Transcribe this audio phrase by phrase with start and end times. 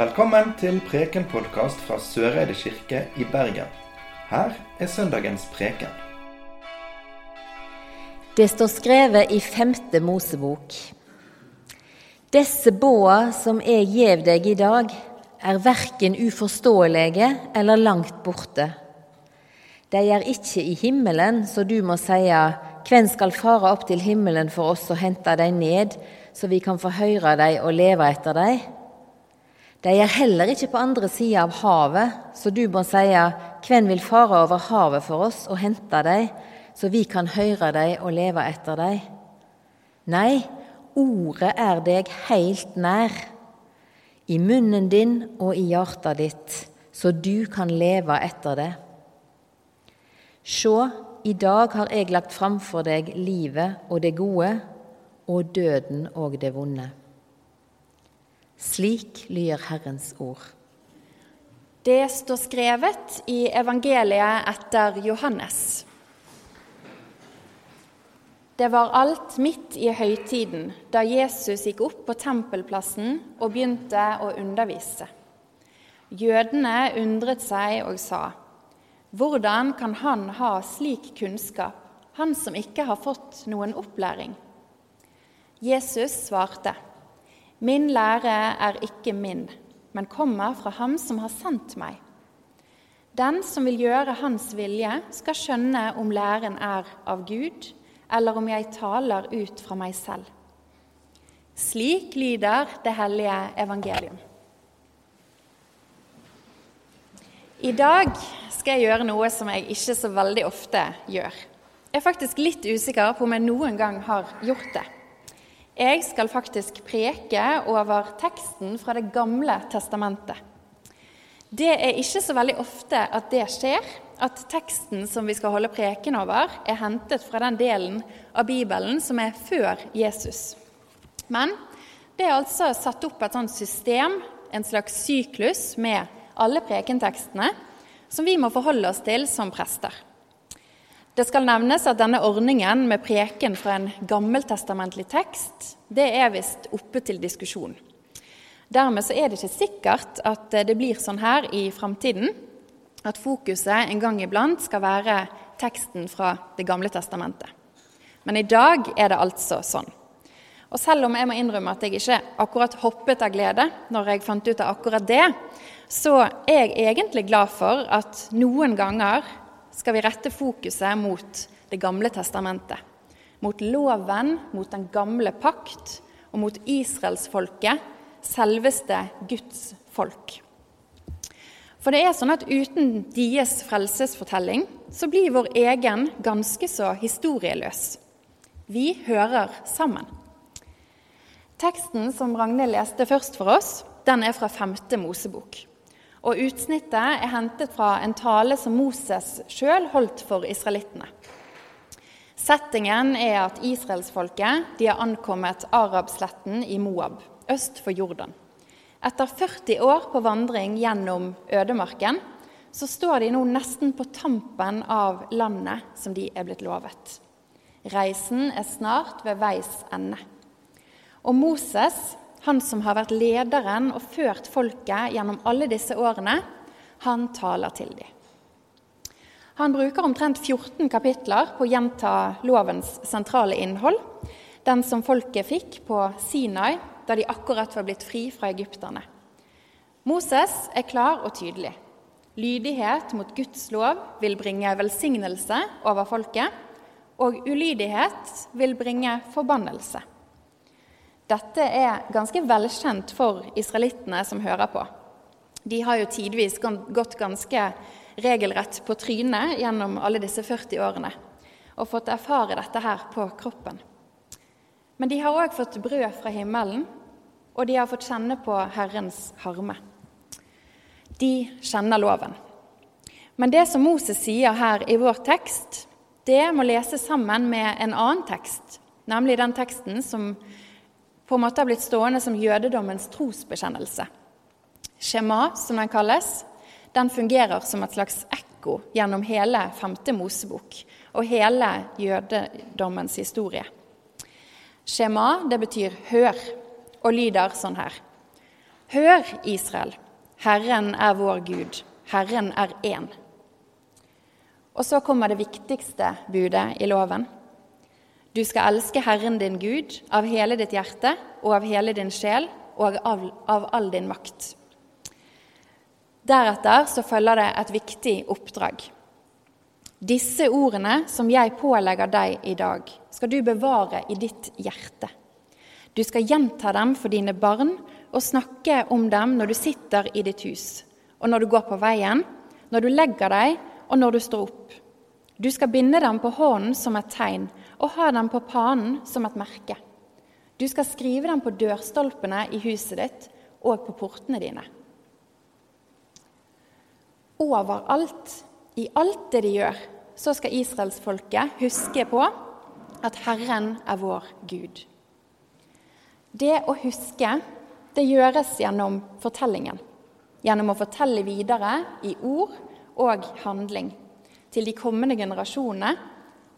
[0.00, 3.68] Velkommen til Preken-podkast fra Søreide kirke i Bergen.
[4.30, 5.90] Her er søndagens preken.
[8.38, 10.72] Det står skrevet i femte Mosebok.
[12.32, 14.96] Disse båa som jeg gjev deg i dag,
[15.44, 18.70] er verken uforståelige eller langt borte.
[19.92, 22.42] De er ikke i himmelen, så du må seie,
[22.88, 26.00] hvem skal fare opp til himmelen for oss og hente dem ned,
[26.32, 28.79] så vi kan få høre dem og leve etter dem?
[29.80, 33.22] De er heller ikke på andre sida av havet, så du må seie,
[33.64, 36.28] hvem vil fare over havet for oss og hente dem,
[36.76, 39.00] så vi kan høre dem og leve etter dem?
[40.12, 40.42] Nei,
[41.00, 43.14] ordet er deg heilt nær,
[44.28, 46.60] i munnen din og i hjertet ditt,
[46.92, 48.70] så du kan leve etter det.
[50.44, 50.76] Sjå,
[51.24, 54.54] i dag har jeg lagt framfor deg livet og det gode,
[55.30, 56.90] og døden og det vonde.
[58.60, 60.42] Slik lyder Herrens ord.
[61.82, 65.86] Det står skrevet i evangeliet etter Johannes.
[68.60, 74.34] Det var alt midt i høytiden, da Jesus gikk opp på tempelplassen og begynte å
[74.36, 75.08] undervise.
[76.12, 78.34] Jødene undret seg og sa:"
[79.16, 81.74] Hvordan kan han ha slik kunnskap,
[82.12, 84.36] han som ikke har fått noen opplæring?
[85.60, 86.76] Jesus svarte,
[87.60, 89.44] Min lære er ikke min,
[89.92, 91.98] men kommer fra Ham som har sendt meg.
[93.12, 97.72] Den som vil gjøre Hans vilje, skal skjønne om læren er av Gud,
[98.10, 100.24] eller om jeg taler ut fra meg selv.
[101.58, 104.16] Slik lyder det hellige evangelium.
[107.60, 108.08] I dag
[108.54, 111.34] skal jeg gjøre noe som jeg ikke så veldig ofte gjør.
[111.90, 114.86] Jeg er faktisk litt usikker på om jeg noen gang har gjort det.
[115.80, 117.42] Jeg skal faktisk preke
[117.72, 120.36] over teksten fra Det gamle testamentet.
[121.48, 123.86] Det er ikke så veldig ofte at det skjer,
[124.20, 127.96] at teksten som vi skal holde preken over, er hentet fra den delen
[128.36, 130.52] av Bibelen som er før Jesus.
[131.32, 131.56] Men
[132.18, 134.20] det er altså satt opp et sånt system,
[134.52, 136.04] en slags syklus, med
[136.36, 137.48] alle prekentekstene
[138.12, 139.96] som vi må forholde oss til som prester.
[141.14, 146.68] Det skal nevnes at denne ordningen med preken fra en gammeltestamentlig tekst det er visst
[146.70, 147.74] oppe til diskusjon.
[148.70, 152.30] Dermed så er det ikke sikkert at det blir sånn her i framtiden,
[153.02, 155.24] at fokuset en gang iblant skal være
[155.58, 157.48] teksten fra Det gamle testamentet.
[158.22, 159.88] Men i dag er det altså sånn.
[160.70, 164.22] Og selv om jeg må innrømme at jeg ikke akkurat hoppet av glede når jeg
[164.22, 165.24] fant ut av akkurat det,
[165.90, 169.26] så er jeg egentlig glad for at noen ganger
[169.74, 172.78] skal vi rette fokuset mot Det gamle testamentet.
[173.40, 176.00] Mot loven, mot den gamle pakt
[176.32, 177.78] og mot israelsfolket,
[178.26, 178.98] selveste
[179.30, 180.40] Guds folk.
[181.80, 187.94] For det er sånn at uten deres frelsesfortelling så blir vår egen ganske så historieløs.
[188.66, 190.04] Vi hører sammen.
[191.60, 193.72] Teksten som Ragnhild leste først for oss,
[194.08, 195.69] den er fra femte Mosebok.
[196.20, 201.08] Og Utsnittet er hentet fra en tale som Moses sjøl holdt for israelittene.
[202.40, 207.20] Settingen er at israelsfolket har ankommet Arabsletten i Moab,
[207.52, 208.32] øst for Jordan.
[209.00, 212.20] Etter 40 år på vandring gjennom ødemarken
[212.72, 217.16] så står de nå nesten på tampen av landet som de er blitt lovet.
[217.92, 220.20] Reisen er snart ved veis ende.
[221.24, 221.96] Og Moses
[222.46, 226.38] han som har vært lederen og ført folket gjennom alle disse årene,
[227.04, 228.16] han taler til dem.
[229.60, 232.12] Han bruker omtrent 14 kapitler på å gjenta
[232.48, 233.98] lovens sentrale innhold,
[234.64, 236.78] den som folket fikk på Sinai
[237.08, 239.02] da de akkurat var blitt fri fra egypterne.
[240.08, 241.74] Moses er klar og tydelig.
[242.40, 246.48] Lydighet mot Guds lov vil bringe velsignelse over folket,
[247.20, 250.00] og ulydighet vil bringe forbannelse.
[251.30, 254.82] Dette er ganske velkjent for israelittene som hører på.
[255.62, 257.66] De har jo tidvis gått ganske
[258.20, 261.12] regelrett på trynet gjennom alle disse 40 årene
[261.80, 263.78] og fått erfare dette her på kroppen.
[265.00, 266.82] Men de har òg fått brød fra himmelen,
[267.56, 269.78] og de har fått kjenne på Herrens harme.
[271.20, 272.34] De kjenner loven.
[273.40, 275.86] Men det som Moses sier her i vår tekst,
[276.28, 278.76] det må leses sammen med en annen tekst,
[279.08, 280.34] nemlig den teksten som
[281.30, 284.02] på en måte har blitt stående som jødedommens trosbekjennelse.
[284.98, 286.44] Shema, som den kalles,
[286.92, 290.80] den fungerer som et slags ekko gjennom hele femte Mosebok
[291.12, 291.68] og hele
[292.02, 293.62] jødedommens historie.
[294.84, 296.42] Shema det betyr 'hør'
[297.04, 297.92] og lyder sånn her.
[298.88, 299.94] Hør, Israel,
[300.36, 303.06] Herren er vår Gud, Herren er én.
[304.74, 307.26] Og så kommer det viktigste budet i loven.
[308.30, 312.46] Du skal elske Herren din Gud av hele ditt hjerte og av hele din sjel
[312.78, 314.52] og av, av all din makt.
[316.30, 318.84] Deretter så følger det et viktig oppdrag.
[320.00, 325.10] Disse ordene som jeg pålegger deg i dag, skal du bevare i ditt hjerte.
[325.92, 327.74] Du skal gjenta dem for dine barn
[328.14, 330.84] og snakke om dem når du sitter i ditt hus,
[331.18, 332.22] og når du går på veien,
[332.70, 333.58] når du legger deg
[333.90, 334.78] og når du står opp.
[335.40, 337.46] Du skal binde dem på hånden som et tegn
[337.80, 339.76] og ha dem på panen som et merke.
[340.60, 343.28] Du skal skrive dem på dørstolpene i huset ditt
[343.64, 344.66] og på portene dine.
[347.40, 348.34] Overalt,
[348.76, 349.78] i alt det de gjør,
[350.12, 352.20] så skal israelsfolket huske på
[353.00, 354.82] at Herren er vår Gud.
[356.36, 357.32] Det å huske,
[357.96, 359.80] det gjøres gjennom fortellingen.
[360.44, 362.52] Gjennom å fortelle videre i ord
[363.00, 363.88] og handling
[364.50, 365.92] til de kommende generasjonene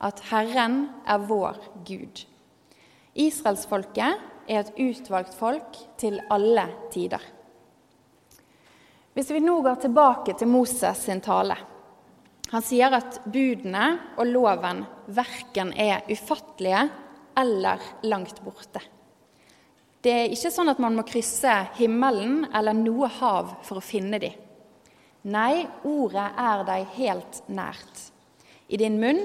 [0.00, 2.22] at Herren er vår Gud.
[3.14, 7.22] Israelsfolket er et utvalgt folk til alle tider.
[9.14, 11.56] Hvis vi nå går tilbake til Moses sin tale
[12.50, 14.80] Han sier at budene og loven
[15.14, 16.80] verken er ufattelige
[17.38, 18.82] eller langt borte.
[20.02, 24.18] Det er ikke sånn at man må krysse himmelen eller noe hav for å finne
[24.18, 24.34] dem.
[25.28, 28.06] Nei, ordet er deg helt nært,
[28.72, 29.18] i din munn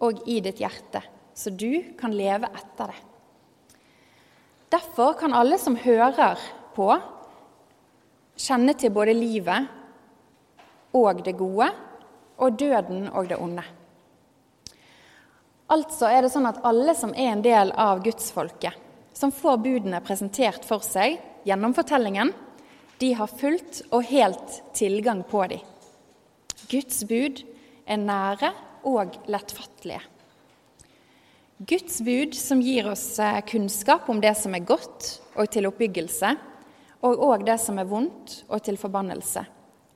[0.00, 1.02] og i ditt hjerte,
[1.36, 3.00] så du kan leve etter det.
[4.72, 6.40] Derfor kan alle som hører
[6.74, 6.88] på,
[8.40, 9.68] kjenne til både livet
[10.96, 11.68] og det gode,
[12.34, 13.62] og døden og det onde.
[15.70, 18.74] Altså er det sånn at alle som er en del av gudsfolket,
[19.14, 22.32] som får budene presentert for seg gjennom fortellingen,
[22.98, 25.62] de har fullt og helt tilgang på dem.
[26.70, 27.42] Guds bud
[27.86, 28.52] er nære
[28.88, 30.02] og lettfattelige.
[31.64, 36.32] Guds bud som gir oss eh, kunnskap om det som er godt og til oppbyggelse,
[37.04, 39.44] og òg det som er vondt og til forbannelse.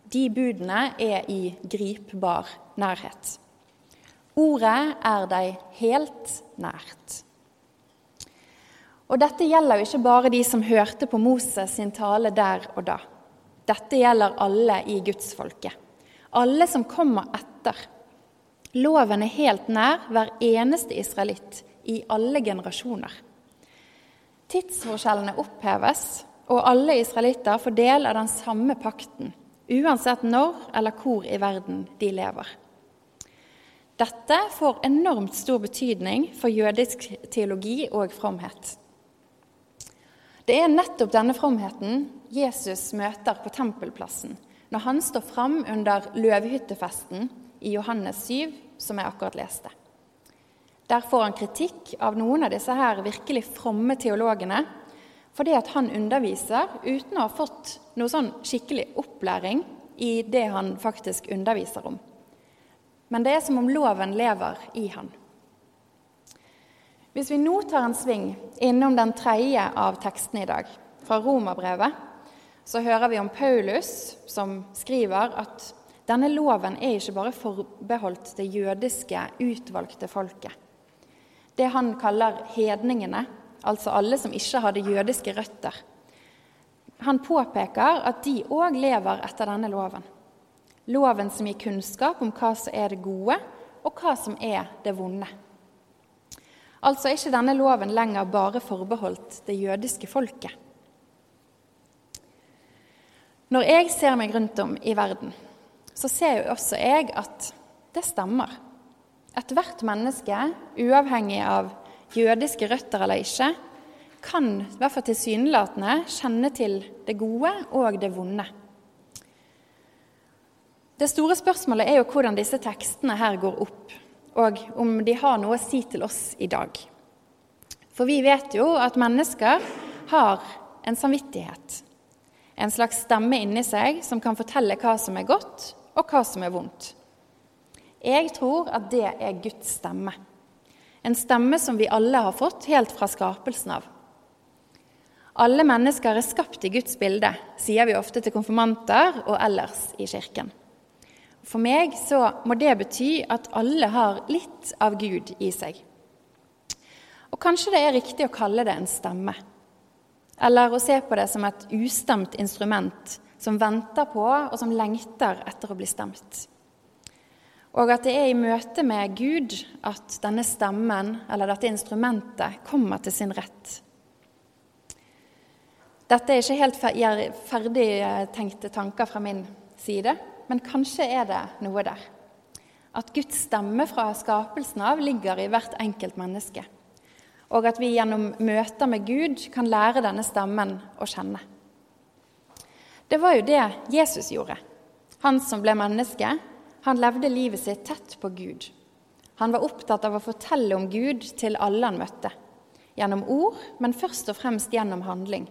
[0.08, 2.48] De budene er i gripbar
[2.80, 3.38] nærhet.
[4.38, 7.22] Ordet er deg helt nært.
[9.08, 12.84] Og dette gjelder jo ikke bare de som hørte på Moses sin tale der og
[12.88, 12.99] da.
[13.69, 15.72] Dette gjelder alle i gudsfolket.
[16.37, 17.76] Alle som kommer etter.
[18.76, 23.12] Loven er helt nær hver eneste israelitt i alle generasjoner.
[24.49, 29.34] Tidsforskjellene oppheves, og alle israelitter får del av den samme pakten,
[29.69, 32.49] uansett når eller hvor i verden de lever.
[34.00, 38.76] Dette får enormt stor betydning for jødisk teologi og fromhet.
[40.48, 44.32] Det er nettopp denne fromheten Jesus møter på tempelplassen
[44.72, 47.28] når han står fram under løvhyttefesten
[47.60, 49.72] i Johannes 7, som jeg akkurat leste.
[50.88, 54.62] Der får han kritikk av noen av disse her virkelig fromme teologene
[55.36, 59.60] fordi at han underviser uten å ha fått noe sånn skikkelig opplæring
[60.00, 62.00] i det han faktisk underviser om.
[63.12, 65.12] Men det er som om loven lever i han.
[67.16, 70.69] Hvis vi nå tar en sving innom den tredje av tekstene i dag,
[71.08, 71.93] fra Romerbrevet,
[72.69, 75.70] så hører vi om Paulus som skriver at
[76.08, 80.53] denne loven er ikke bare forbeholdt det jødiske, utvalgte folket.
[81.56, 83.24] Det han kaller hedningene,
[83.65, 85.81] altså alle som ikke hadde jødiske røtter.
[87.08, 90.05] Han påpeker at de òg lever etter denne loven.
[90.93, 93.36] Loven som gir kunnskap om hva som er det gode,
[93.84, 95.29] og hva som er det vonde.
[96.87, 100.55] Altså er ikke denne loven lenger bare forbeholdt det jødiske folket.
[103.49, 105.32] Når jeg ser meg rundt om i verden,
[105.97, 107.49] så ser jo også jeg at
[107.97, 108.53] det stemmer.
[109.39, 110.37] Ethvert menneske,
[110.79, 111.73] uavhengig av
[112.15, 113.49] jødiske røtter eller ikke,
[114.23, 118.47] kan i hvert fall tilsynelatende kjenne til det gode og det vonde.
[120.99, 123.94] Det store spørsmålet er jo hvordan disse tekstene her går opp
[124.38, 126.70] og om de har noe å si til oss i dag.
[127.94, 129.64] For vi vet jo at mennesker
[130.12, 130.44] har
[130.86, 131.82] en samvittighet,
[132.58, 136.44] en slags stemme inni seg som kan fortelle hva som er godt, og hva som
[136.46, 136.92] er vondt.
[137.98, 140.14] Jeg tror at det er Guds stemme,
[141.02, 143.86] en stemme som vi alle har fått helt fra skapelsen av.
[145.38, 147.30] Alle mennesker er skapt i Guds bilde,
[147.62, 150.50] sier vi ofte til konfirmanter og ellers i kirken.
[151.48, 155.78] For meg så må det bety at alle har litt av Gud i seg.
[157.32, 159.34] Og kanskje det er riktig å kalle det en stemme.
[160.40, 165.43] eller å se på det som et ustemt instrument som venter på og som lengter
[165.46, 166.48] etter å bli stemt.
[167.74, 172.98] Og at det er i møte med Gud at denne stemmen, eller dette instrumentet, kommer
[173.02, 173.82] til sin rett.
[176.08, 176.78] Dette er ikke helt
[177.50, 179.44] ferdigtenkte tanker fra min
[179.78, 180.17] side,
[180.48, 182.00] men kanskje er det noe der.
[182.96, 186.64] At Guds stemme fra skapelsen av ligger i hvert enkelt menneske.
[187.52, 191.40] Og at vi gjennom møter med Gud kan lære denne stemmen å kjenne.
[193.08, 193.62] Det var jo det
[193.93, 194.58] Jesus gjorde.
[195.24, 196.34] Han som ble menneske,
[196.84, 198.69] han levde livet sitt tett på Gud.
[199.40, 202.32] Han var opptatt av å fortelle om Gud til alle han møtte.
[202.98, 205.46] Gjennom ord, men først og fremst gjennom handling.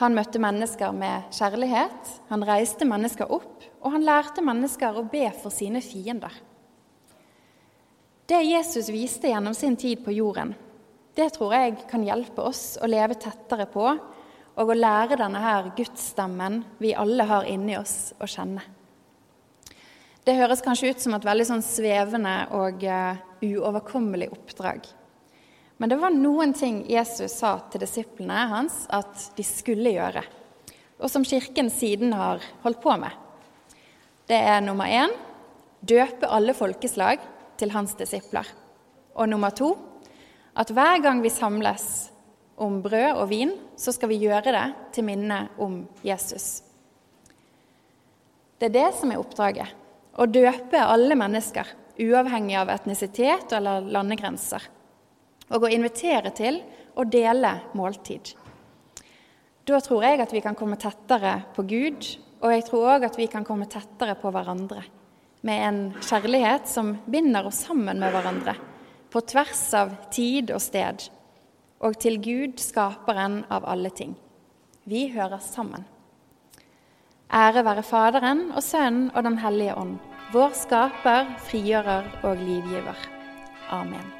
[0.00, 5.26] Han møtte mennesker med kjærlighet, han reiste mennesker opp, og han lærte mennesker å be
[5.42, 6.32] for sine fiender.
[8.30, 10.54] Det Jesus viste gjennom sin tid på jorden,
[11.18, 15.72] det tror jeg kan hjelpe oss å leve tettere på og å lære denne her
[15.76, 18.62] gudsstemmen vi alle har inni oss, å kjenne.
[20.24, 24.88] Det høres kanskje ut som et veldig sånn svevende og uh, uoverkommelig oppdrag.
[25.80, 30.20] Men det var noen ting Jesus sa til disiplene hans at de skulle gjøre,
[31.00, 33.14] og som Kirken siden har holdt på med.
[34.28, 35.14] Det er nummer én
[35.80, 37.22] døpe alle folkeslag
[37.56, 38.44] til hans disipler.
[39.16, 39.70] Og nummer to
[40.60, 42.10] at hver gang vi samles
[42.60, 46.60] om brød og vin, så skal vi gjøre det til minne om Jesus.
[48.60, 49.72] Det er det som er oppdraget.
[50.12, 54.68] Å døpe alle mennesker, uavhengig av etnisitet eller landegrenser
[55.50, 56.60] og å invitere til
[56.94, 58.32] å dele måltid.
[59.66, 62.06] Da tror jeg at vi kan komme tettere på Gud,
[62.40, 64.82] og jeg tror òg at vi kan komme tettere på hverandre.
[65.46, 68.56] Med en kjærlighet som binder oss sammen med hverandre,
[69.10, 71.08] på tvers av tid og sted,
[71.80, 74.14] og til Gud, skaperen av alle ting.
[74.84, 75.86] Vi hører sammen.
[77.30, 79.98] Ære være Faderen og Sønnen og Den hellige ånd,
[80.34, 83.06] vår skaper, frigjører og livgiver.
[83.70, 84.19] Amen.